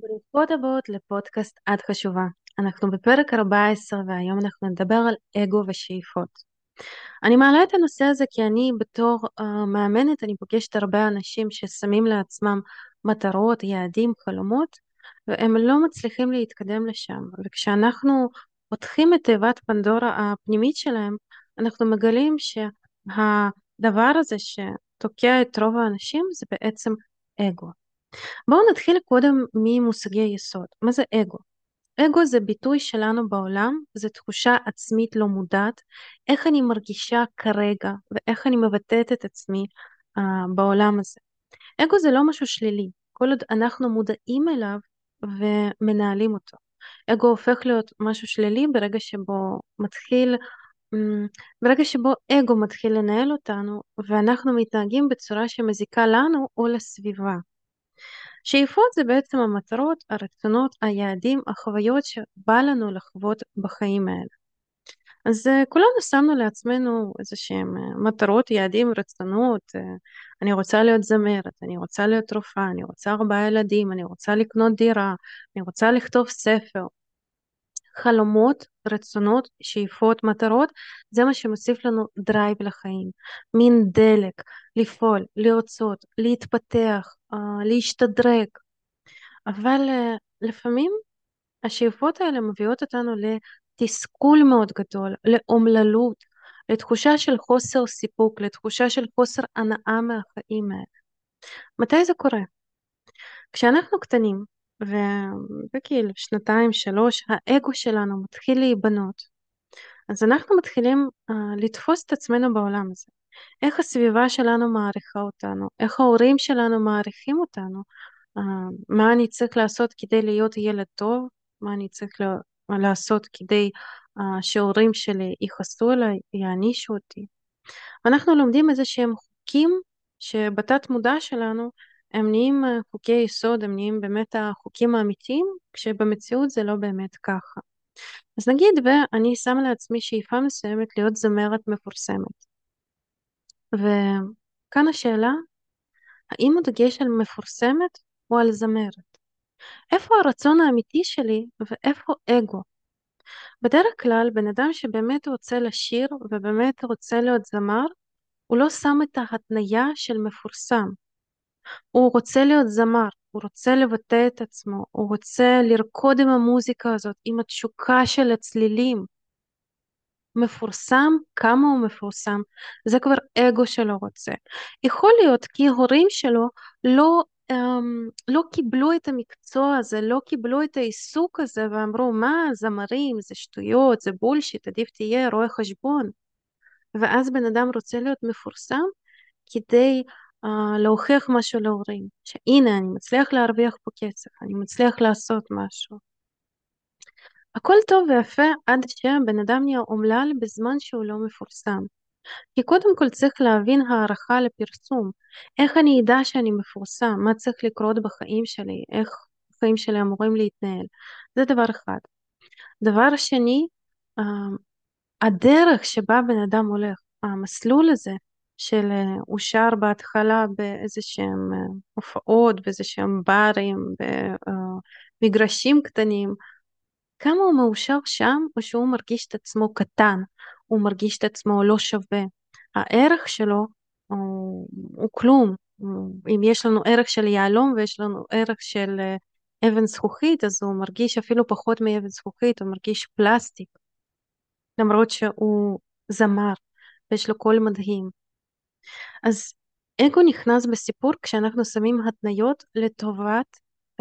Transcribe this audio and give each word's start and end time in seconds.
ברוכות 0.00 0.50
הבאות 0.50 0.88
לפודקאסט 0.88 1.60
את 1.74 1.82
חשובה. 1.90 2.26
אנחנו 2.58 2.90
בפרק 2.90 3.34
14 3.34 4.00
והיום 4.06 4.38
אנחנו 4.44 4.68
נדבר 4.68 4.94
על 5.08 5.14
אגו 5.42 5.62
ושאיפות. 5.66 6.28
אני 7.24 7.36
מעלה 7.36 7.62
את 7.62 7.74
הנושא 7.74 8.04
הזה 8.04 8.24
כי 8.30 8.42
אני 8.42 8.70
בתור 8.78 9.18
uh, 9.40 9.42
מאמנת, 9.66 10.24
אני 10.24 10.36
פוגשת 10.36 10.76
הרבה 10.76 11.08
אנשים 11.08 11.50
ששמים 11.50 12.06
לעצמם 12.06 12.60
מטרות, 13.04 13.62
יעדים, 13.62 14.12
חלומות, 14.24 14.76
והם 15.28 15.56
לא 15.56 15.84
מצליחים 15.84 16.32
להתקדם 16.32 16.86
לשם. 16.86 17.22
וכשאנחנו 17.44 18.28
פותחים 18.68 19.14
את 19.14 19.24
תיבת 19.24 19.60
פנדורה 19.66 20.32
הפנימית 20.32 20.76
שלהם, 20.76 21.16
אנחנו 21.58 21.86
מגלים 21.86 22.36
שהדבר 22.38 24.12
הזה 24.20 24.36
שתוקע 24.38 25.42
את 25.42 25.58
רוב 25.58 25.76
האנשים 25.76 26.26
זה 26.32 26.46
בעצם 26.50 26.92
אגו. 27.40 27.85
בואו 28.48 28.60
נתחיל 28.70 28.98
קודם 29.04 29.44
ממושגי 29.54 30.32
יסוד. 30.34 30.66
מה 30.82 30.92
זה 30.92 31.02
אגו? 31.14 31.38
אגו 32.00 32.24
זה 32.24 32.40
ביטוי 32.40 32.80
שלנו 32.80 33.28
בעולם, 33.28 33.80
זו 33.94 34.08
תחושה 34.08 34.56
עצמית 34.66 35.16
לא 35.16 35.26
מודעת, 35.26 35.80
איך 36.28 36.46
אני 36.46 36.62
מרגישה 36.62 37.24
כרגע 37.36 37.92
ואיך 38.10 38.46
אני 38.46 38.56
מבטאת 38.56 39.12
את 39.12 39.24
עצמי 39.24 39.66
uh, 40.18 40.22
בעולם 40.54 41.00
הזה. 41.00 41.20
אגו 41.78 41.98
זה 41.98 42.10
לא 42.10 42.26
משהו 42.26 42.46
שלילי, 42.46 42.88
כל 43.12 43.28
עוד 43.28 43.42
אנחנו 43.50 43.88
מודעים 43.88 44.48
אליו 44.48 44.78
ומנהלים 45.22 46.34
אותו. 46.34 46.56
אגו 47.06 47.28
הופך 47.28 47.58
להיות 47.64 47.92
משהו 48.00 48.28
שלילי 48.28 48.66
ברגע 48.72 49.00
שבו 49.00 49.60
מתחיל, 49.78 50.36
ברגע 51.62 51.84
שבו 51.84 52.12
אגו 52.32 52.56
מתחיל 52.56 52.92
לנהל 52.92 53.32
אותנו 53.32 53.82
ואנחנו 54.08 54.52
מתנהגים 54.52 55.08
בצורה 55.08 55.48
שמזיקה 55.48 56.06
לנו 56.06 56.48
או 56.56 56.66
לסביבה. 56.66 57.36
שאיפות 58.46 58.84
זה 58.94 59.04
בעצם 59.04 59.38
המטרות, 59.38 60.04
הרצונות, 60.10 60.76
היעדים, 60.82 61.40
החוויות 61.46 62.04
שבא 62.04 62.60
לנו 62.62 62.90
לחוות 62.90 63.42
בחיים 63.56 64.08
האלה. 64.08 64.36
אז 65.24 65.46
uh, 65.46 65.50
כולנו 65.68 66.00
שמנו 66.00 66.34
לעצמנו 66.34 67.14
איזה 67.18 67.36
שהם 67.36 67.74
uh, 67.76 67.98
מטרות, 68.08 68.50
יעדים, 68.50 68.92
רצונות, 68.98 69.60
uh, 69.76 69.80
אני 70.42 70.52
רוצה 70.52 70.82
להיות 70.82 71.02
זמרת, 71.02 71.52
אני 71.62 71.76
רוצה 71.76 72.06
להיות 72.06 72.32
רופאה, 72.32 72.70
אני 72.70 72.84
רוצה 72.84 73.10
ארבעה 73.10 73.46
ילדים, 73.46 73.92
אני 73.92 74.04
רוצה 74.04 74.34
לקנות 74.34 74.76
דירה, 74.76 75.14
אני 75.56 75.62
רוצה 75.62 75.92
לכתוב 75.92 76.28
ספר. 76.28 76.86
חלומות, 77.98 78.66
רצונות, 78.92 79.48
שאיפות, 79.62 80.24
מטרות, 80.24 80.72
זה 81.10 81.24
מה 81.24 81.34
שמוסיף 81.34 81.84
לנו 81.84 82.06
drive 82.18 82.56
לחיים, 82.60 83.10
מין 83.54 83.84
דלק, 83.90 84.42
לפעול, 84.76 85.24
לרצות, 85.36 86.04
להתפתח, 86.18 87.14
להשתדרג. 87.64 88.46
אבל 89.46 89.80
לפעמים 90.40 90.92
השאיפות 91.62 92.20
האלה 92.20 92.40
מביאות 92.40 92.82
אותנו 92.82 93.12
לתסכול 93.16 94.42
מאוד 94.42 94.72
גדול, 94.78 95.14
לאומללות, 95.24 96.24
לתחושה 96.68 97.18
של 97.18 97.38
חוסר 97.38 97.86
סיפוק, 97.86 98.40
לתחושה 98.40 98.90
של 98.90 99.04
חוסר 99.14 99.42
הנאה 99.56 100.00
מהחיים 100.00 100.72
האלה. 100.72 100.84
מתי 101.78 102.04
זה 102.04 102.12
קורה? 102.16 102.40
כשאנחנו 103.52 104.00
קטנים, 104.00 104.44
ובגיל 104.80 106.10
שנתיים, 106.16 106.72
שלוש, 106.72 107.24
האגו 107.28 107.74
שלנו 107.74 108.22
מתחיל 108.22 108.58
להיבנות. 108.58 109.22
אז 110.08 110.22
אנחנו 110.22 110.56
מתחילים 110.56 111.08
uh, 111.30 111.34
לתפוס 111.56 112.04
את 112.04 112.12
עצמנו 112.12 112.54
בעולם 112.54 112.88
הזה. 112.92 113.06
איך 113.62 113.80
הסביבה 113.80 114.28
שלנו 114.28 114.68
מעריכה 114.68 115.20
אותנו, 115.20 115.68
איך 115.80 116.00
ההורים 116.00 116.38
שלנו 116.38 116.80
מעריכים 116.80 117.38
אותנו, 117.38 117.82
uh, 118.38 118.42
מה 118.88 119.12
אני 119.12 119.28
צריך 119.28 119.56
לעשות 119.56 119.94
כדי 119.98 120.22
להיות 120.22 120.56
ילד 120.56 120.86
טוב, 120.94 121.28
מה 121.60 121.74
אני 121.74 121.88
צריך 121.88 122.20
לעשות 122.68 123.26
כדי 123.32 123.70
uh, 124.18 124.22
שההורים 124.40 124.94
שלי 124.94 125.34
יכעסו 125.40 125.90
עליי, 125.90 126.18
יענישו 126.34 126.94
אותי. 126.94 127.26
ואנחנו 128.04 128.34
לומדים 128.34 128.70
איזה 128.70 128.84
שהם 128.84 129.12
חוקים 129.16 129.80
שבתת 130.18 130.90
מודע 130.90 131.14
שלנו 131.20 131.70
הם 132.12 132.30
נהיים 132.30 132.64
אה, 132.64 132.78
חוקי 132.90 133.12
יסוד, 133.12 133.64
הם 133.64 133.74
נהיים 133.74 134.00
באמת 134.00 134.34
החוקים 134.38 134.94
האמיתיים, 134.94 135.46
כשבמציאות 135.72 136.50
זה 136.50 136.62
לא 136.62 136.76
באמת 136.76 137.16
ככה. 137.16 137.60
אז 138.38 138.48
נגיד 138.48 138.74
ואני 138.84 139.36
שמה 139.36 139.62
לעצמי 139.62 140.00
שאיפה 140.00 140.40
מסוימת 140.40 140.88
להיות 140.96 141.16
זמרת 141.16 141.60
מפורסמת. 141.66 142.46
וכאן 143.74 144.88
השאלה, 144.88 145.32
האם 146.30 146.58
הדגש 146.58 147.02
על 147.02 147.08
מפורסמת 147.08 147.98
או 148.30 148.38
על 148.38 148.52
זמרת? 148.52 149.18
איפה 149.92 150.14
הרצון 150.24 150.60
האמיתי 150.60 151.04
שלי 151.04 151.46
ואיפה 151.60 152.12
אגו? 152.30 152.62
בדרך 153.62 153.94
כלל 154.00 154.30
בן 154.34 154.46
אדם 154.46 154.68
שבאמת 154.72 155.28
רוצה 155.28 155.60
לשיר 155.60 156.08
ובאמת 156.20 156.84
רוצה 156.84 157.20
להיות 157.20 157.44
זמר, 157.44 157.86
הוא 158.46 158.58
לא 158.58 158.70
שם 158.70 158.98
את 159.02 159.18
ההתניה 159.18 159.84
של 159.94 160.18
מפורסם. 160.18 160.88
הוא 161.90 162.10
רוצה 162.12 162.44
להיות 162.44 162.68
זמר, 162.68 163.08
הוא 163.30 163.42
רוצה 163.42 163.76
לבטא 163.76 164.26
את 164.26 164.40
עצמו, 164.40 164.84
הוא 164.90 165.08
רוצה 165.08 165.60
לרקוד 165.62 166.20
עם 166.20 166.28
המוזיקה 166.28 166.94
הזאת, 166.94 167.16
עם 167.24 167.40
התשוקה 167.40 168.06
של 168.06 168.32
הצלילים. 168.32 169.04
מפורסם, 170.36 171.12
כמה 171.36 171.66
הוא 171.68 171.80
מפורסם, 171.80 172.40
זה 172.88 173.00
כבר 173.00 173.14
אגו 173.38 173.66
שלו 173.66 173.98
רוצה. 174.02 174.32
יכול 174.82 175.10
להיות 175.22 175.46
כי 175.46 175.66
הורים 175.66 176.06
שלו 176.10 176.48
לא, 176.84 177.22
um, 177.52 177.54
לא 178.28 178.42
קיבלו 178.52 178.92
את 178.92 179.08
המקצוע 179.08 179.76
הזה, 179.76 180.00
לא 180.00 180.20
קיבלו 180.26 180.62
את 180.62 180.76
העיסוק 180.76 181.40
הזה 181.40 181.66
ואמרו 181.70 182.12
מה 182.12 182.44
זמרים, 182.52 183.16
זה 183.20 183.34
שטויות, 183.34 184.00
זה 184.00 184.10
בולשיט, 184.20 184.68
עדיף 184.68 184.90
תהיה 184.90 185.28
רואה 185.28 185.48
חשבון. 185.48 186.10
ואז 186.94 187.30
בן 187.30 187.44
אדם 187.44 187.70
רוצה 187.74 188.00
להיות 188.00 188.18
מפורסם 188.22 188.84
כדי 189.52 190.02
להוכיח 190.78 191.26
משהו 191.28 191.60
להורים, 191.60 192.08
שהנה 192.24 192.78
אני 192.78 192.88
מצליח 192.88 193.32
להרוויח 193.32 193.76
פה 193.84 193.90
כסף, 193.96 194.30
אני 194.42 194.54
מצליח 194.54 195.00
לעשות 195.00 195.44
משהו. 195.50 195.98
הכל 197.54 197.74
טוב 197.88 198.08
ויפה 198.10 198.42
עד 198.66 198.80
שהבן 198.88 199.38
אדם 199.38 199.62
נהיה 199.64 199.80
אומלל 199.80 200.32
בזמן 200.40 200.76
שהוא 200.78 201.04
לא 201.04 201.14
מפורסם. 201.26 201.80
כי 202.54 202.62
קודם 202.62 202.96
כל 202.96 203.08
צריך 203.08 203.32
להבין 203.40 203.80
הערכה 203.80 204.40
לפרסום. 204.40 205.10
איך 205.58 205.76
אני 205.76 206.00
אדע 206.00 206.24
שאני 206.24 206.50
מפורסם? 206.50 207.14
מה 207.18 207.34
צריך 207.34 207.56
לקרות 207.64 208.02
בחיים 208.02 208.46
שלי? 208.46 208.84
איך 208.92 209.08
החיים 209.50 209.76
שלי 209.76 210.00
אמורים 210.00 210.36
להתנהל? 210.36 210.86
זה 211.34 211.44
דבר 211.44 211.64
אחד. 211.70 211.98
דבר 212.82 213.16
שני, 213.16 213.66
uh, 214.20 214.22
הדרך 215.20 215.84
שבה 215.84 216.20
בן 216.28 216.38
אדם 216.48 216.66
הולך, 216.66 216.98
המסלול 217.22 217.90
הזה 217.90 218.12
של 218.56 218.88
אה, 218.90 219.04
הוא 219.26 219.38
שר 219.38 219.68
בהתחלה 219.78 220.46
באיזה 220.56 221.02
שהם 221.02 221.52
אה, 221.52 221.58
הופעות, 221.94 222.60
באיזה 222.60 222.84
שהם 222.84 223.22
ברים, 223.26 223.76
במגרשים 225.22 225.80
קטנים, 225.84 226.34
כמה 227.18 227.42
הוא 227.42 227.54
מאושר 227.54 227.98
שם 228.04 228.38
או 228.56 228.62
שהוא 228.62 228.88
מרגיש 228.88 229.26
את 229.26 229.34
עצמו 229.34 229.74
קטן, 229.74 230.20
הוא 230.66 230.80
מרגיש 230.80 231.18
את 231.18 231.24
עצמו 231.24 231.64
לא 231.64 231.78
שווה. 231.78 232.24
הערך 232.74 233.28
שלו 233.28 233.66
הוא, 234.06 234.68
הוא 234.96 235.08
כלום. 235.12 235.54
אם 236.28 236.40
יש 236.42 236.66
לנו 236.66 236.80
ערך 236.86 237.08
של 237.08 237.26
יהלום 237.26 237.74
ויש 237.76 238.00
לנו 238.00 238.24
ערך 238.30 238.56
של 238.60 238.96
אה, 239.00 239.16
אבן 239.68 239.86
זכוכית, 239.86 240.44
אז 240.44 240.62
הוא 240.62 240.74
מרגיש 240.74 241.18
אפילו 241.18 241.46
פחות 241.46 241.80
מאבן 241.80 242.08
זכוכית, 242.08 242.62
הוא 242.62 242.68
מרגיש 242.68 243.06
פלסטיק. 243.06 243.68
למרות 244.78 245.10
שהוא 245.10 245.78
זמר 246.08 246.52
ויש 247.10 247.28
לו 247.28 247.38
קול 247.38 247.58
מדהים. 247.58 248.10
אז 249.22 249.52
אגו 250.00 250.22
נכנס 250.22 250.66
בסיפור 250.66 251.12
כשאנחנו 251.22 251.64
שמים 251.64 252.00
התניות 252.08 252.64
לטובת 252.74 253.56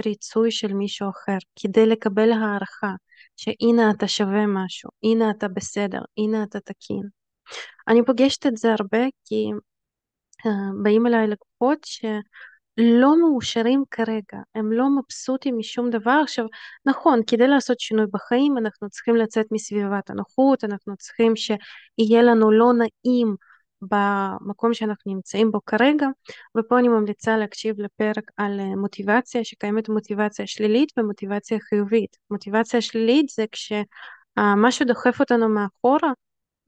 ריצוי 0.05 0.51
של 0.51 0.73
מישהו 0.73 1.09
אחר, 1.09 1.37
כדי 1.55 1.85
לקבל 1.85 2.31
הערכה, 2.31 2.91
שהנה 3.35 3.91
אתה 3.91 4.07
שווה 4.07 4.45
משהו, 4.47 4.89
הנה 5.03 5.31
אתה 5.31 5.47
בסדר, 5.47 6.01
הנה 6.17 6.43
אתה 6.43 6.59
תקין. 6.59 7.03
אני 7.87 8.05
פוגשת 8.05 8.45
את 8.45 8.57
זה 8.57 8.73
הרבה 8.73 9.05
כי 9.25 9.51
uh, 10.47 10.49
באים 10.83 11.07
אליי 11.07 11.27
לקוחות 11.27 11.79
שלא 11.85 13.19
מאושרים 13.21 13.83
כרגע, 13.91 14.37
הם 14.55 14.71
לא 14.71 14.85
מבסוטים 14.89 15.57
משום 15.57 15.89
דבר. 15.89 16.19
עכשיו, 16.23 16.45
נכון, 16.85 17.19
כדי 17.27 17.47
לעשות 17.47 17.79
שינוי 17.79 18.05
בחיים 18.13 18.57
אנחנו 18.57 18.89
צריכים 18.89 19.15
לצאת 19.15 19.45
מסביבת 19.51 20.09
הנוחות, 20.09 20.63
אנחנו 20.63 20.97
צריכים 20.97 21.33
שיהיה 21.35 22.21
לנו 22.23 22.51
לא 22.51 22.71
נעים 22.73 23.35
במקום 23.81 24.73
שאנחנו 24.73 25.13
נמצאים 25.13 25.51
בו 25.51 25.59
כרגע, 25.65 26.07
ופה 26.57 26.79
אני 26.79 26.87
ממליצה 26.87 27.37
להקשיב 27.37 27.75
לפרק 27.81 28.31
על 28.37 28.59
אה, 28.59 28.75
מוטיבציה, 28.75 29.43
שקיימת 29.43 29.89
מוטיבציה 29.89 30.47
שלילית 30.47 30.91
ומוטיבציה 30.97 31.59
חיובית. 31.59 32.17
מוטיבציה 32.31 32.81
שלילית 32.81 33.29
זה 33.29 33.45
כשמשהו 33.51 34.85
דוחף 34.85 35.19
אותנו 35.19 35.49
מאחורה, 35.49 36.11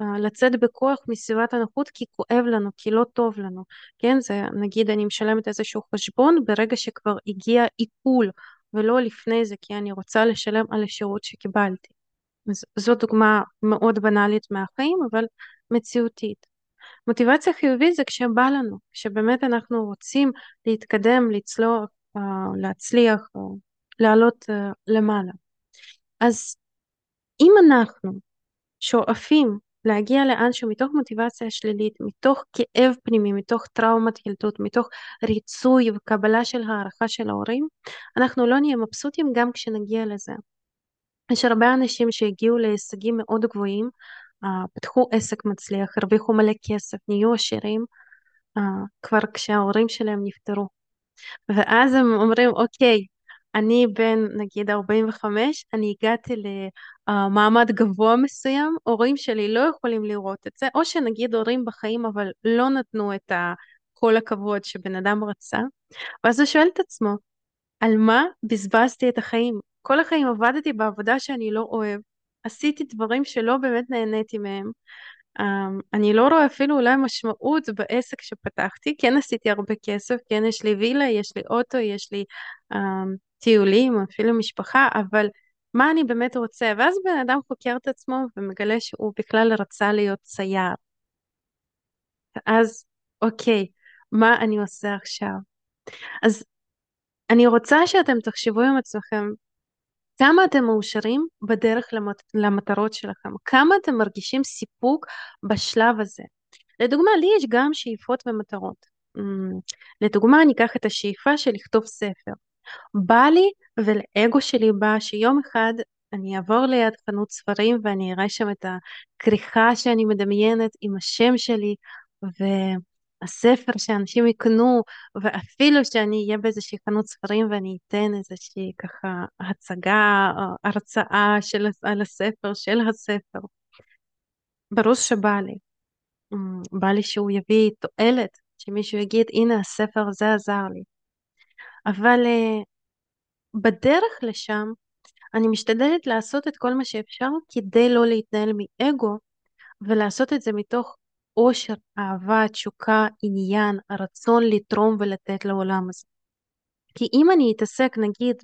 אה, 0.01 0.19
לצאת 0.19 0.59
בכוח 0.59 0.99
מסביבת 1.07 1.53
הנוחות 1.53 1.89
כי 1.89 2.05
כואב 2.15 2.45
לנו, 2.45 2.69
כי 2.77 2.91
לא 2.91 3.05
טוב 3.13 3.39
לנו, 3.39 3.63
כן? 3.99 4.19
זה 4.19 4.41
נגיד 4.61 4.89
אני 4.89 5.05
משלמת 5.05 5.47
איזשהו 5.47 5.81
חשבון, 5.95 6.45
ברגע 6.45 6.75
שכבר 6.75 7.15
הגיע 7.27 7.65
עיכול 7.77 8.29
ולא 8.73 9.01
לפני 9.01 9.45
זה 9.45 9.55
כי 9.61 9.75
אני 9.75 9.91
רוצה 9.91 10.25
לשלם 10.25 10.65
על 10.71 10.83
השירות 10.83 11.23
שקיבלתי. 11.23 11.89
זו 12.75 12.95
דוגמה 12.95 13.41
מאוד 13.63 13.99
בנאלית 13.99 14.47
מהחיים 14.51 14.97
אבל 15.11 15.25
מציאותית. 15.71 16.56
מוטיבציה 17.07 17.53
חיובית 17.53 17.95
זה 17.95 18.03
כשבא 18.03 18.49
לנו, 18.49 18.77
כשבאמת 18.93 19.43
אנחנו 19.43 19.85
רוצים 19.85 20.31
להתקדם, 20.65 21.31
לצלוח, 21.31 21.89
אה, 22.17 22.21
להצליח, 22.57 23.29
לעלות 23.99 24.45
אה, 24.49 24.71
למעלה. 24.87 25.31
אז 26.19 26.55
אם 27.41 27.51
אנחנו 27.65 28.11
שואפים 28.79 29.59
להגיע 29.85 30.25
לאנשהו 30.25 30.69
מתוך 30.69 30.91
מוטיבציה 30.93 31.51
שלילית, 31.51 31.93
מתוך 31.99 32.43
כאב 32.53 32.93
פנימי, 33.03 33.33
מתוך 33.33 33.67
טראומת 33.73 34.25
ילדות, 34.25 34.59
מתוך 34.59 34.89
ריצוי 35.23 35.91
וקבלה 35.91 36.45
של 36.45 36.61
הערכה 36.63 37.07
של 37.07 37.29
ההורים, 37.29 37.67
אנחנו 38.17 38.47
לא 38.47 38.59
נהיה 38.59 38.75
מבסוטים 38.75 39.31
גם 39.35 39.51
כשנגיע 39.51 40.05
לזה. 40.05 40.33
יש 41.31 41.45
הרבה 41.45 41.73
אנשים 41.73 42.11
שהגיעו 42.11 42.57
להישגים 42.57 43.17
מאוד 43.17 43.45
גבוהים, 43.45 43.89
פתחו 44.73 45.09
עסק 45.11 45.45
מצליח, 45.45 45.97
הרוויחו 45.97 46.33
מלא 46.33 46.53
כסף, 46.63 46.97
נהיו 47.07 47.33
עשירים, 47.33 47.85
כבר 49.01 49.19
כשההורים 49.33 49.89
שלהם 49.89 50.19
נפטרו. 50.23 50.67
ואז 51.49 51.93
הם 51.93 52.13
אומרים, 52.13 52.49
אוקיי, 52.49 53.05
אני 53.55 53.87
בן 53.87 54.19
נגיד 54.37 54.69
45, 54.69 55.65
אני 55.73 55.95
הגעתי 55.99 56.33
למעמד 57.07 57.71
גבוה 57.71 58.15
מסוים, 58.15 58.75
הורים 58.83 59.17
שלי 59.17 59.53
לא 59.53 59.59
יכולים 59.59 60.05
לראות 60.05 60.47
את 60.47 60.51
זה, 60.57 60.67
או 60.75 60.85
שנגיד 60.85 61.35
הורים 61.35 61.65
בחיים 61.65 62.05
אבל 62.05 62.27
לא 62.43 62.69
נתנו 62.69 63.15
את 63.15 63.31
כל 63.93 64.17
הכבוד 64.17 64.63
שבן 64.63 64.95
אדם 64.95 65.23
רצה, 65.23 65.59
ואז 66.23 66.39
הוא 66.39 66.45
שואל 66.45 66.67
את 66.73 66.79
עצמו, 66.79 67.15
על 67.79 67.97
מה 67.97 68.25
בזבזתי 68.43 69.09
את 69.09 69.17
החיים? 69.17 69.59
כל 69.81 69.99
החיים 69.99 70.27
עבדתי 70.27 70.73
בעבודה 70.73 71.19
שאני 71.19 71.51
לא 71.51 71.61
אוהב, 71.61 71.99
עשיתי 72.43 72.83
דברים 72.83 73.25
שלא 73.25 73.57
באמת 73.57 73.85
נהניתי 73.89 74.37
מהם, 74.37 74.71
Um, 75.39 75.81
אני 75.93 76.13
לא 76.13 76.27
רואה 76.27 76.45
אפילו 76.45 76.75
אולי 76.75 76.95
משמעות 76.95 77.69
בעסק 77.75 78.21
שפתחתי, 78.21 78.95
כן 78.97 79.17
עשיתי 79.17 79.49
הרבה 79.49 79.73
כסף, 79.85 80.15
כן 80.29 80.45
יש 80.45 80.63
לי 80.63 80.75
וילה, 80.75 81.05
יש 81.05 81.31
לי 81.35 81.41
אוטו, 81.49 81.77
יש 81.77 82.11
לי 82.11 82.23
um, 82.73 82.77
טיולים, 83.39 83.97
אפילו 84.11 84.33
משפחה, 84.33 84.89
אבל 84.93 85.27
מה 85.73 85.91
אני 85.91 86.03
באמת 86.03 86.37
רוצה? 86.37 86.73
ואז 86.77 86.95
בן 87.05 87.17
אדם 87.21 87.39
חוקר 87.47 87.75
את 87.81 87.87
עצמו 87.87 88.17
ומגלה 88.37 88.79
שהוא 88.79 89.13
בכלל 89.19 89.53
רצה 89.59 89.93
להיות 89.93 90.19
צייר. 90.19 90.73
אז 92.45 92.85
אוקיי, 93.21 93.67
מה 94.11 94.37
אני 94.41 94.57
עושה 94.57 94.95
עכשיו? 94.95 95.35
אז 96.23 96.43
אני 97.29 97.47
רוצה 97.47 97.87
שאתם 97.87 98.19
תחשבו 98.23 98.61
עם 98.61 98.77
עצמכם 98.77 99.25
כמה 100.17 100.45
אתם 100.45 100.63
מאושרים 100.63 101.27
בדרך 101.41 101.85
למט... 101.91 102.21
למטרות 102.33 102.93
שלכם, 102.93 103.29
כמה 103.45 103.75
אתם 103.81 103.95
מרגישים 103.95 104.43
סיפוק 104.43 105.05
בשלב 105.43 105.99
הזה. 105.99 106.23
לדוגמה, 106.79 107.11
לי 107.19 107.27
יש 107.37 107.45
גם 107.49 107.69
שאיפות 107.73 108.23
ומטרות. 108.27 108.85
לדוגמה, 110.01 110.41
אני 110.41 110.53
אקח 110.53 110.75
את 110.75 110.85
השאיפה 110.85 111.37
של 111.37 111.51
לכתוב 111.51 111.85
ספר. 111.85 112.31
בא 112.93 113.25
לי 113.33 113.51
ולאגו 113.79 114.41
שלי 114.41 114.71
בא 114.79 114.99
שיום 114.99 115.39
אחד 115.47 115.73
אני 116.13 116.35
אעבור 116.35 116.65
ליד 116.65 116.93
חנות 117.05 117.31
ספרים 117.31 117.77
ואני 117.83 118.13
אראה 118.13 118.29
שם 118.29 118.49
את 118.51 118.65
הכריכה 118.65 119.75
שאני 119.75 120.05
מדמיינת 120.05 120.71
עם 120.81 120.95
השם 120.97 121.37
שלי 121.37 121.75
והספר 123.21 123.71
שאנשים 123.77 124.27
יקנו 124.27 124.81
ואפילו 125.21 125.85
שאני 125.85 126.25
אהיה 126.25 126.37
באיזושהי 126.37 126.77
חנות 126.89 127.07
ספרים 127.07 127.51
ואני 127.51 127.77
אתן 127.87 128.11
איזושהי 128.17 128.71
ככה 128.77 129.25
הצגה, 129.39 130.31
הרצאה 130.63 131.37
של, 131.41 131.67
על 131.81 132.01
הספר, 132.01 132.53
של 132.53 132.79
הספר. 132.89 133.39
ברור 134.71 134.93
שבא 134.93 135.39
לי. 135.39 135.57
בא 136.71 136.87
לי 136.87 137.03
שהוא 137.03 137.31
יביא 137.31 137.71
תועלת, 137.79 138.37
שמישהו 138.57 138.97
יגיד 138.97 139.25
הנה 139.33 139.59
הספר 139.59 140.07
הזה 140.09 140.33
עזר 140.33 140.63
לי. 140.73 140.83
אבל 141.85 142.19
אה, 142.25 142.63
בדרך 143.53 144.19
לשם 144.21 144.67
אני 145.33 145.47
משתדלת 145.47 146.07
לעשות 146.07 146.47
את 146.47 146.57
כל 146.57 146.73
מה 146.73 146.85
שאפשר 146.85 147.29
כדי 147.51 147.89
לא 147.89 148.05
להתנהל 148.05 148.51
מאגו 148.53 149.17
ולעשות 149.81 150.33
את 150.33 150.41
זה 150.41 150.53
מתוך 150.53 150.97
אושר, 151.37 151.73
אהבה, 151.97 152.45
תשוקה, 152.51 153.07
עניין, 153.23 153.79
הרצון 153.89 154.43
לתרום 154.43 154.97
ולתת 154.99 155.45
לעולם 155.45 155.87
הזה. 155.89 156.03
כי 156.95 157.07
אם 157.13 157.31
אני 157.31 157.53
אתעסק 157.55 157.97
נגיד 157.97 158.35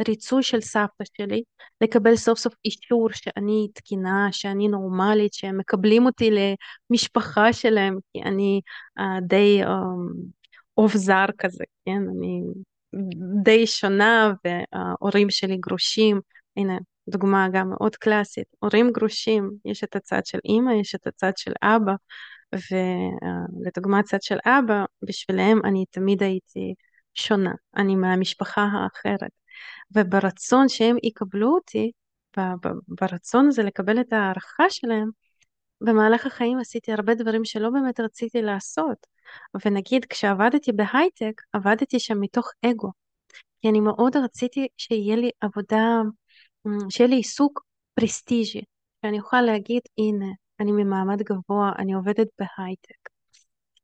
בריצוי 0.00 0.42
של 0.42 0.60
סבתא 0.60 1.04
שלי, 1.16 1.42
לקבל 1.80 2.16
סוף 2.16 2.38
סוף 2.38 2.54
אישור 2.64 3.08
שאני 3.12 3.68
תקינה, 3.74 4.28
שאני 4.32 4.68
נורמלית, 4.68 5.34
שהם 5.34 5.58
מקבלים 5.58 6.06
אותי 6.06 6.30
למשפחה 6.90 7.52
שלהם, 7.52 7.98
כי 8.12 8.22
אני 8.22 8.60
uh, 8.98 9.02
די 9.22 9.60
עוף 10.74 10.94
um, 10.94 10.98
זר 10.98 11.26
כזה, 11.38 11.64
כן? 11.84 12.02
אני 12.16 12.42
די 13.42 13.66
שונה 13.66 14.32
וההורים 14.44 15.30
שלי 15.30 15.56
גרושים, 15.56 16.20
הנה 16.56 16.78
דוגמה 17.08 17.48
גם 17.52 17.70
מאוד 17.70 17.96
קלאסית, 17.96 18.46
הורים 18.58 18.90
גרושים, 18.92 19.50
יש 19.64 19.84
את 19.84 19.96
הצד 19.96 20.26
של 20.26 20.38
אימא, 20.44 20.72
יש 20.72 20.94
את 20.94 21.06
הצד 21.06 21.32
של 21.36 21.52
אבא, 21.62 21.92
ולדוגמה 22.52 23.98
הצד 23.98 24.22
של 24.22 24.38
אבא, 24.46 24.84
בשבילם 25.02 25.60
אני 25.64 25.84
תמיד 25.90 26.22
הייתי 26.22 26.74
שונה, 27.14 27.52
אני 27.76 27.96
מהמשפחה 27.96 28.62
האחרת, 28.62 29.30
וברצון 29.94 30.68
שהם 30.68 30.96
יקבלו 31.02 31.54
אותי, 31.54 31.90
ברצון 32.88 33.48
הזה 33.48 33.62
לקבל 33.62 34.00
את 34.00 34.12
ההערכה 34.12 34.70
שלהם, 34.70 35.10
במהלך 35.80 36.26
החיים 36.26 36.58
עשיתי 36.58 36.92
הרבה 36.92 37.14
דברים 37.14 37.44
שלא 37.44 37.70
באמת 37.70 38.00
רציתי 38.00 38.42
לעשות. 38.42 39.06
ונגיד 39.64 40.04
כשעבדתי 40.04 40.72
בהייטק, 40.72 41.42
עבדתי 41.52 42.00
שם 42.00 42.20
מתוך 42.20 42.50
אגו. 42.66 42.90
כי 43.60 43.68
אני 43.68 43.80
מאוד 43.80 44.16
רציתי 44.16 44.68
שיהיה 44.76 45.16
לי 45.16 45.30
עבודה, 45.40 46.00
שיהיה 46.90 47.10
לי 47.10 47.16
עיסוק 47.16 47.62
פרסטיג'י. 47.94 48.62
שאני 49.06 49.20
אוכל 49.20 49.40
להגיד, 49.40 49.82
הנה, 49.98 50.26
אני 50.60 50.72
ממעמד 50.72 51.22
גבוה, 51.22 51.72
אני 51.78 51.92
עובדת 51.92 52.26
בהייטק. 52.38 53.08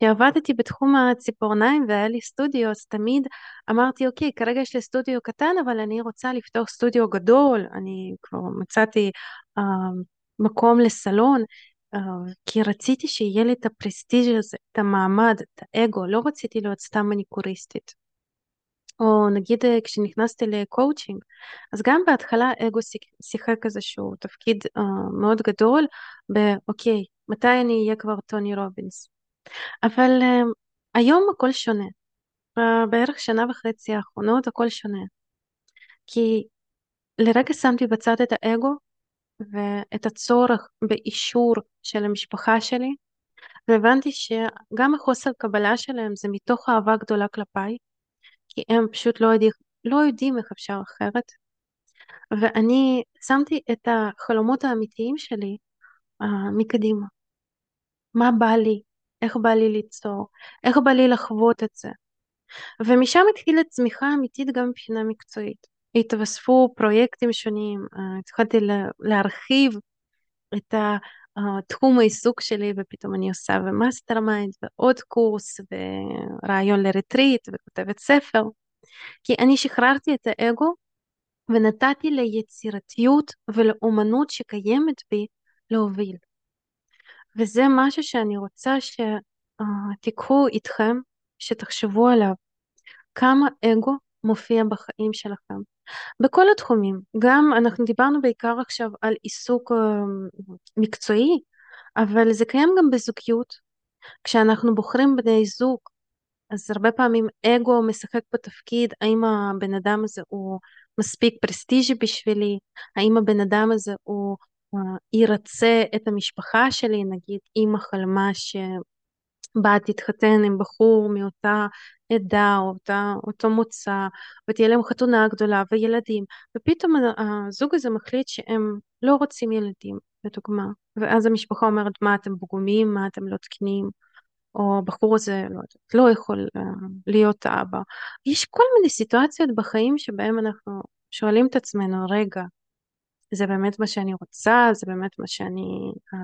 כשעבדתי 0.01 0.55
בתחום 0.55 0.97
הציפורניים 0.97 1.85
והיה 1.89 2.09
לי 2.09 2.21
סטודיו, 2.21 2.71
אז 2.71 2.87
תמיד 2.87 3.27
אמרתי, 3.71 4.07
אוקיי, 4.07 4.33
כרגע 4.37 4.61
יש 4.61 4.75
לי 4.75 4.83
סטודיו 4.83 5.21
קטן, 5.23 5.55
אבל 5.65 5.81
אני 5.81 6.01
רוצה 6.01 6.33
לפתוח 6.33 6.69
סטודיו 6.69 7.09
גדול, 7.09 7.67
אני 7.75 8.15
כבר 8.23 8.39
מצאתי 8.61 9.11
uh, 9.59 9.63
מקום 10.39 10.81
לסלון, 10.81 11.43
uh, 11.97 11.99
כי 12.47 12.63
רציתי 12.63 13.09
שיהיה 13.09 13.45
לי 13.45 13.53
את 13.53 13.67
הפרסטיג' 13.67 14.37
הזה, 14.37 14.57
את 14.73 14.79
המעמד, 14.79 15.37
את 15.41 15.63
האגו, 15.75 16.07
לא 16.07 16.23
רציתי 16.27 16.61
להיות 16.61 16.81
סתם 16.81 17.07
מניקוריסטית. 17.07 18.02
או 19.03 19.29
נגיד 19.29 19.65
אה, 19.65 19.79
כשנכנסתי 19.85 20.47
לקואוצ'ינג, 20.47 21.23
אז 21.73 21.83
גם 21.83 22.03
בהתחלה 22.07 22.51
אגו 22.59 22.81
שיחק 23.23 23.65
איזשהו 23.65 24.15
תפקיד 24.21 24.65
uh, 24.79 24.83
מאוד 25.21 25.43
גדול 25.43 25.87
באוקיי, 26.29 27.05
מתי 27.29 27.61
אני 27.61 27.85
אהיה 27.85 27.97
כבר 27.97 28.15
טוני 28.27 28.55
רובינס. 28.55 29.09
אבל 29.83 30.11
uh, 30.21 30.53
היום 30.95 31.27
הכל 31.35 31.53
שונה. 31.53 31.85
בערך 32.91 33.19
שנה 33.19 33.45
וחצי 33.51 33.95
האחרונות 33.95 34.47
הכל 34.47 34.69
שונה. 34.69 35.03
כי 36.07 36.45
לרגע 37.19 37.55
שמתי 37.55 37.87
בצד 37.87 38.21
את 38.23 38.33
האגו 38.33 38.75
ואת 39.41 40.07
הצורך 40.07 40.69
באישור 40.89 41.55
של 41.83 42.05
המשפחה 42.05 42.61
שלי, 42.61 42.95
והבנתי 43.69 44.13
שגם 44.13 44.95
החוסר 44.95 45.31
קבלה 45.39 45.77
שלהם 45.77 46.17
זה 46.17 46.29
מתוך 46.33 46.69
אהבה 46.69 46.97
גדולה 46.97 47.29
כלפיי, 47.29 47.77
כי 48.55 48.63
הם 48.69 48.87
פשוט 48.93 49.21
לא 49.21 49.27
יודעים, 49.27 49.51
לא 49.85 49.97
יודעים 49.97 50.39
איך 50.39 50.47
אפשר 50.53 50.81
אחרת. 50.83 51.33
ואני 52.41 53.03
שמתי 53.27 53.61
את 53.73 53.89
החלומות 53.89 54.65
האמיתיים 54.65 55.19
שלי 55.19 55.57
uh, 56.23 56.27
מקדימה. 56.57 57.07
מה 58.15 58.31
בא 58.39 58.51
לי? 58.51 58.83
איך 59.23 59.37
בא 59.37 59.51
לי 59.51 59.69
ליצור? 59.69 60.29
איך 60.65 60.79
בא 60.85 60.91
לי 60.91 61.09
לחוות 61.09 61.63
את 61.63 61.71
זה? 61.75 61.89
ומשם 62.87 63.21
התחילה 63.31 63.65
צמיחה 63.65 64.15
אמיתית 64.15 64.49
גם 64.55 64.69
מבחינה 64.69 65.05
מקצועית. 65.05 65.67
התווספו 65.95 66.75
פרויקטים 66.77 67.33
שונים, 67.33 67.87
אה, 67.95 67.99
התחלתי 68.19 68.59
להרחיב 69.01 69.73
את 70.57 70.75
תחום 71.69 71.99
העיסוק 71.99 72.41
שלי 72.41 72.73
ופתאום 72.77 73.15
אני 73.15 73.29
עושה 73.29 73.59
ו 73.67 74.21
mastermind 74.21 74.53
ועוד 74.63 75.01
קורס 75.01 75.61
ורעיון 76.43 76.83
ל 76.83 76.91
retreat 76.91 77.49
וכותבת 77.53 77.99
ספר 77.99 78.43
כי 79.25 79.35
אני 79.39 79.57
שחררתי 79.57 80.15
את 80.15 80.27
האגו 80.27 80.75
ונתתי 81.49 82.11
ליצירתיות 82.11 83.33
ולאומנות 83.55 84.31
שקיימת 84.31 85.03
בי 85.11 85.27
להוביל. 85.71 86.17
וזה 87.37 87.63
משהו 87.77 88.03
שאני 88.03 88.37
רוצה 88.37 88.77
שתיקחו 88.81 90.47
איתכם, 90.49 90.97
שתחשבו 91.39 92.09
עליו. 92.09 92.33
כמה 93.15 93.49
אגו 93.65 93.97
מופיע 94.25 94.65
בחיים 94.65 95.13
שלכם. 95.13 95.55
בכל 96.21 96.47
התחומים. 96.53 97.01
גם 97.19 97.51
אנחנו 97.57 97.85
דיברנו 97.85 98.23
בעיקר 98.23 98.57
עכשיו 98.61 98.91
על 99.03 99.15
עיסוק 99.23 99.73
אה, 99.73 99.77
מקצועי, 100.77 101.41
אבל 101.97 102.33
זה 102.33 102.45
קיים 102.45 102.69
גם 102.79 102.91
בזוגיות. 102.91 103.55
כשאנחנו 104.25 104.75
בוחרים 104.75 105.17
בני 105.17 105.47
זוג, 105.47 105.79
אז 106.51 106.71
הרבה 106.71 106.93
פעמים 106.93 107.27
אגו 107.47 107.83
משחק 107.83 108.21
בתפקיד, 108.33 108.95
האם 109.01 109.25
הבן 109.25 109.75
אדם 109.75 110.01
הזה 110.05 110.23
הוא 110.29 110.59
מספיק 110.99 111.35
פרסטיג'י 111.41 111.95
בשבילי, 111.95 112.59
האם 112.97 113.17
הבן 113.17 113.41
אדם 113.41 113.71
הזה 113.73 113.93
הוא 114.03 114.37
uh, 114.77 114.79
ירצה 115.13 115.83
את 115.97 116.09
המשפחה 116.09 116.71
שלי, 116.71 117.05
נגיד 117.05 117.39
אימא 117.57 117.79
חלמה 117.79 118.35
שבה 119.59 119.77
תתחתן 119.87 120.45
עם 120.45 120.59
בחור 120.59 121.09
מאותה 121.09 121.67
עדה 122.13 122.57
או 122.59 122.69
אותה, 122.69 123.15
אותו 123.27 123.51
מוצא 123.51 124.07
ותהיה 124.51 124.69
להם 124.69 124.83
חתונה 124.83 125.29
גדולה 125.29 125.63
וילדים 125.73 126.25
ופתאום 126.57 126.95
הזוג 127.19 127.75
הזה 127.75 127.91
מחליט 127.91 128.29
שהם 128.29 128.79
לא 129.03 129.15
רוצים 129.15 129.53
ילדים 129.53 129.99
לדוגמה 130.25 130.67
ואז 130.97 131.27
המשפחה 131.27 131.67
אומרת 131.67 131.93
מה 132.01 132.15
אתם 132.15 132.37
פגומים 132.41 132.95
מה 132.95 133.07
אתם 133.07 133.29
לא 133.29 133.37
תקנים 133.37 133.91
או 134.55 134.79
הבחור 134.79 135.15
הזה 135.15 135.47
לא, 135.51 135.61
לא 135.95 136.11
יכול 136.11 136.49
uh, 136.59 136.61
להיות 137.07 137.47
אבא. 137.47 137.79
יש 138.27 138.45
כל 138.45 138.63
מיני 138.77 138.91
סיטואציות 138.91 139.51
בחיים 139.55 139.99
שבהם 139.99 140.39
אנחנו 140.39 140.83
שואלים 141.11 141.47
את 141.47 141.57
עצמנו, 141.57 142.07
רגע, 142.11 142.43
זה 143.35 143.47
באמת 143.47 143.79
מה 143.79 143.87
שאני 143.87 144.13
רוצה, 144.21 144.69
זה 144.73 144.87
באמת 144.87 145.19
מה 145.19 145.27
שאני 145.27 145.93
uh, 146.15 146.17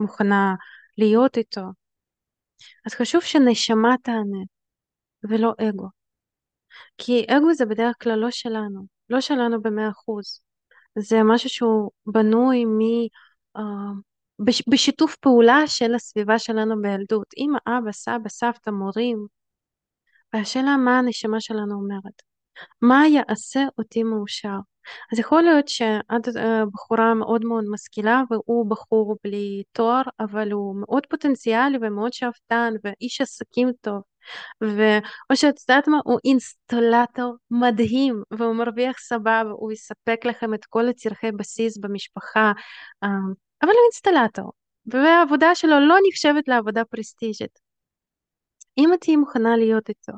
מוכנה 0.00 0.54
להיות 0.98 1.36
איתו. 1.36 1.62
אז 2.86 2.94
חשוב 2.94 3.22
שנשמה 3.22 3.94
תענה, 4.02 4.44
ולא 5.30 5.52
אגו. 5.68 5.88
כי 6.98 7.26
אגו 7.28 7.54
זה 7.54 7.66
בדרך 7.66 7.96
כלל 8.02 8.18
לא 8.18 8.30
שלנו, 8.30 8.86
לא 9.10 9.20
שלנו 9.20 9.62
במאה 9.62 9.88
אחוז. 9.88 10.40
זה 10.98 11.16
משהו 11.24 11.48
שהוא 11.50 11.90
בנוי 12.06 12.64
מ... 12.64 12.78
Uh, 13.58 13.60
בשיתוף 14.70 15.16
פעולה 15.16 15.66
של 15.66 15.94
הסביבה 15.94 16.38
שלנו 16.38 16.82
בילדות, 16.82 17.26
אמא, 17.36 17.58
אבא, 17.66 17.92
סבא, 17.92 18.28
סבתא, 18.28 18.70
מורים. 18.70 19.26
והשאלה 20.32 20.76
מה 20.76 20.98
הנשמה 20.98 21.40
שלנו 21.40 21.74
אומרת. 21.74 22.22
מה 22.82 23.02
יעשה 23.08 23.60
אותי 23.78 24.02
מאושר? 24.02 24.56
אז 25.12 25.18
יכול 25.18 25.42
להיות 25.42 25.68
שאת 25.68 26.28
בחורה 26.72 27.14
מאוד 27.14 27.44
מאוד 27.44 27.64
משכילה 27.70 28.22
והוא 28.30 28.70
בחור 28.70 29.16
בלי 29.24 29.62
תואר, 29.72 30.02
אבל 30.20 30.52
הוא 30.52 30.76
מאוד 30.80 31.06
פוטנציאלי 31.06 31.78
ומאוד 31.80 32.12
שאפתן 32.12 32.72
ואיש 32.84 33.20
עסקים 33.20 33.68
טוב. 33.80 34.02
ואו 34.60 35.36
שאת 35.36 35.54
יודעת 35.68 35.88
מה, 35.88 35.98
הוא 36.04 36.18
אינסטולטור 36.24 37.36
מדהים 37.50 38.22
והוא 38.30 38.54
מרוויח 38.54 38.98
סבבה, 38.98 39.50
הוא 39.50 39.72
יספק 39.72 40.20
לכם 40.24 40.54
את 40.54 40.64
כל 40.64 40.88
הצרכי 40.88 41.32
בסיס 41.32 41.78
במשפחה, 41.78 42.52
אבל 43.62 43.70
הוא 43.70 43.82
אינסטלטור, 43.84 44.52
והעבודה 44.86 45.54
שלו 45.54 45.80
לא 45.80 45.96
נחשבת 46.08 46.48
לעבודה 46.48 46.84
פרסטיג'ית. 46.84 47.58
אם 48.78 48.94
את 48.94 49.00
תהיי 49.00 49.16
מוכנה 49.16 49.56
להיות 49.56 49.88
איתו, 49.88 50.12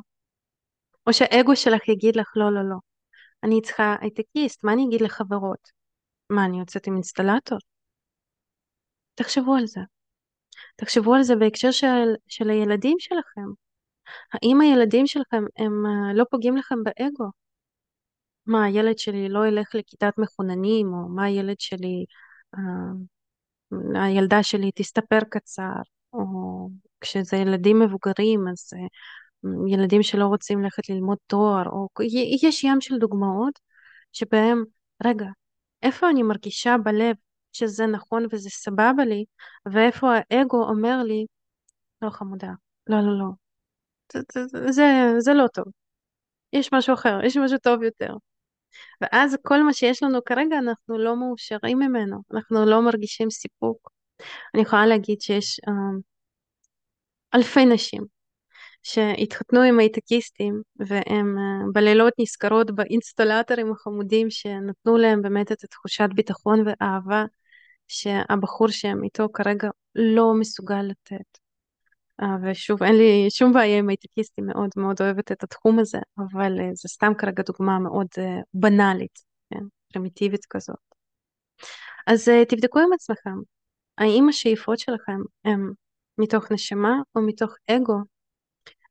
או 1.07 1.13
שהאגו 1.13 1.57
שלך 1.57 1.89
יגיד 1.89 2.17
לך 2.17 2.33
לא, 2.37 2.53
לא, 2.53 2.69
לא, 2.69 2.77
אני 3.47 3.63
צריכה 3.63 3.97
הייטקיסט, 4.01 4.65
מה 4.65 4.73
אני 4.73 4.85
אגיד 4.89 5.01
לחברות? 5.01 5.71
מה, 6.31 6.45
אני 6.45 6.59
יוצאת 6.59 6.87
עם 6.87 6.95
אינסטלטור? 6.95 7.59
תחשבו 9.15 9.55
על 9.55 9.67
זה. 9.67 9.81
תחשבו 10.77 11.15
על 11.15 11.23
זה 11.23 11.37
בהקשר 11.37 11.71
של, 11.71 12.15
של 12.29 12.51
הילדים 12.51 12.97
שלכם. 12.99 13.47
האם 14.33 14.61
הילדים 14.61 15.07
שלכם 15.07 15.45
הם 15.57 15.87
אה, 15.87 16.15
לא 16.15 16.25
פוגעים 16.31 16.57
לכם 16.57 16.77
באגו? 16.83 17.31
מה, 18.47 18.65
הילד 18.65 18.99
שלי 18.99 19.29
לא 19.29 19.47
ילך 19.47 19.75
לכיתת 19.75 20.13
מחוננים, 20.19 20.87
או 20.87 21.09
מה 21.09 21.25
הילד 21.25 21.61
שלי 21.61 22.05
אה, 22.55 24.03
הילדה 24.05 24.43
שלי 24.43 24.71
תסתפר 24.75 25.19
קצר, 25.31 25.81
או 26.13 26.23
כשזה 27.01 27.37
ילדים 27.37 27.81
מבוגרים, 27.81 28.49
אז 28.53 28.71
אה, 28.75 28.87
ילדים 29.69 30.03
שלא 30.03 30.25
רוצים 30.25 30.63
ללכת 30.63 30.89
ללמוד 30.89 31.19
תואר, 31.27 31.69
או 31.69 31.89
יש 32.43 32.65
ים 32.65 32.81
של 32.81 32.99
דוגמאות 32.99 33.59
שבהם, 34.13 34.65
רגע, 35.05 35.27
איפה 35.83 36.11
אני 36.11 36.23
מרגישה 36.23 36.77
בלב 36.85 37.17
שזה 37.53 37.87
נכון 37.87 38.27
וזה 38.33 38.51
סבבה 38.51 39.05
לי, 39.05 39.25
ואיפה 39.73 40.15
האגו 40.31 40.65
אומר 40.65 41.03
לי, 41.03 41.27
לא 42.03 42.11
חמודה, 42.11 42.51
לא, 42.87 42.97
לא, 43.01 43.19
לא, 43.19 43.27
זה, 44.71 44.85
זה, 45.19 45.35
לא 45.35 45.47
טוב, 45.49 45.65
יש 46.53 46.73
משהו 46.73 46.95
אחר, 46.95 47.19
יש 47.25 47.37
משהו 47.37 47.59
טוב 47.59 47.83
יותר. 47.83 48.15
ואז 49.01 49.37
כל 49.43 49.63
מה 49.63 49.73
שיש 49.73 50.03
לנו 50.03 50.25
כרגע 50.25 50.59
אנחנו 50.59 50.99
לא 50.99 51.17
מאושרים 51.17 51.79
ממנו, 51.79 52.23
אנחנו 52.35 52.67
לא 52.67 52.83
מרגישים 52.83 53.31
סיפוק. 53.31 53.91
אני 54.55 54.63
יכולה 54.63 54.87
להגיד 54.87 55.21
שיש 55.21 55.61
uh, 55.61 56.01
אלפי 57.35 57.65
נשים 57.65 58.16
שהתחתנו 58.83 59.61
עם 59.63 59.79
הייטקיסטים 59.79 60.63
והם 60.77 61.37
uh, 61.39 61.73
בלילות 61.73 62.13
נזכרות 62.19 62.71
באינסטולטורים 62.71 63.73
החמודים 63.73 64.31
שנתנו 64.31 64.97
להם 64.97 65.23
באמת 65.23 65.53
את 65.53 65.65
תחושת 65.71 66.09
ביטחון 66.15 66.65
ואהבה 66.67 67.25
שהבחור 67.89 68.69
שהם 68.69 69.05
איתו 69.05 69.29
כרגע 69.33 69.69
לא 69.95 70.35
מסוגל 70.35 70.83
לתת. 70.83 71.39
Uh, 72.23 72.25
ושוב, 72.43 72.83
אין 72.83 72.97
לי 72.97 73.27
שום 73.31 73.53
בעיה 73.53 73.79
עם 73.79 73.89
הייטקיסטים, 73.89 74.47
מאוד 74.47 74.71
מאוד 74.77 74.97
אוהבת 75.01 75.33
את 75.33 75.43
התחום 75.43 75.79
הזה, 75.79 75.99
אבל 76.19 76.59
uh, 76.59 76.75
זה 76.75 76.89
סתם 76.89 77.13
כרגע 77.19 77.43
דוגמה 77.43 77.79
מאוד 77.79 78.09
בנאלית, 78.55 79.19
כן? 79.51 79.65
פרימיטיבית 79.93 80.47
כזאת. 80.51 80.77
אז 82.07 82.29
תבדקו 82.49 82.79
עם 82.79 82.93
עצמכם, 82.93 83.35
האם 83.99 84.29
השאיפות 84.29 84.79
שלכם 84.79 85.19
הם 85.45 85.73
מתוך 86.19 86.53
נשמה 86.53 86.95
או 87.15 87.23
מתוך 87.23 87.55
אגו, 87.71 87.97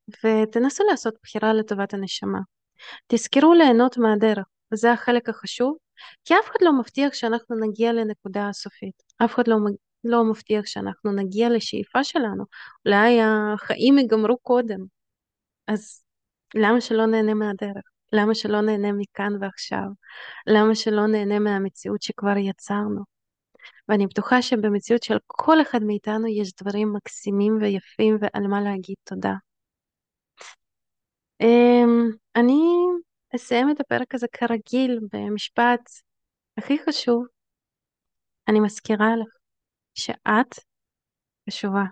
ותנסו 0.09 0.83
לעשות 0.89 1.13
בחירה 1.23 1.53
לטובת 1.53 1.93
הנשמה. 1.93 2.39
תזכרו 3.07 3.53
ליהנות 3.53 3.97
מהדרך, 3.97 4.45
וזה 4.73 4.91
החלק 4.91 5.29
החשוב, 5.29 5.77
כי 6.25 6.33
אף 6.33 6.49
אחד 6.51 6.59
לא 6.61 6.79
מבטיח 6.79 7.13
שאנחנו 7.13 7.55
נגיע 7.59 7.93
לנקודה 7.93 8.49
הסופית. 8.49 9.03
אף 9.25 9.35
אחד 9.35 9.47
לא, 9.47 9.55
לא 10.03 10.23
מבטיח 10.23 10.65
שאנחנו 10.65 11.11
נגיע 11.11 11.49
לשאיפה 11.49 12.03
שלנו. 12.03 12.43
אולי 12.85 13.19
החיים 13.21 13.97
ייגמרו 13.97 14.37
קודם. 14.37 14.79
אז 15.67 16.03
למה 16.55 16.81
שלא 16.81 17.05
נהנה 17.05 17.33
מהדרך? 17.33 17.83
למה 18.13 18.35
שלא 18.35 18.61
נהנה 18.61 18.91
מכאן 18.91 19.33
ועכשיו? 19.39 19.87
למה 20.47 20.75
שלא 20.75 21.07
נהנה 21.07 21.39
מהמציאות 21.39 22.01
שכבר 22.01 22.37
יצרנו? 22.37 23.01
ואני 23.89 24.07
בטוחה 24.07 24.41
שבמציאות 24.41 25.03
של 25.03 25.17
כל 25.27 25.61
אחד 25.61 25.83
מאיתנו 25.83 26.27
יש 26.27 26.53
דברים 26.61 26.93
מקסימים 26.93 27.57
ויפים 27.61 28.17
ועל 28.21 28.47
מה 28.47 28.61
להגיד 28.61 28.95
תודה. 29.03 29.33
אמ, 31.41 32.09
אני 32.35 32.63
אסיים 33.35 33.71
את 33.71 33.79
הפרק 33.79 34.15
הזה 34.15 34.27
כרגיל 34.31 34.99
במשפט 35.13 35.89
הכי 36.57 36.77
חשוב. 36.79 37.25
אני 38.47 38.59
מזכירה 38.59 39.15
לך 39.15 39.35
שאת 39.93 40.55
חשובה. 41.49 41.83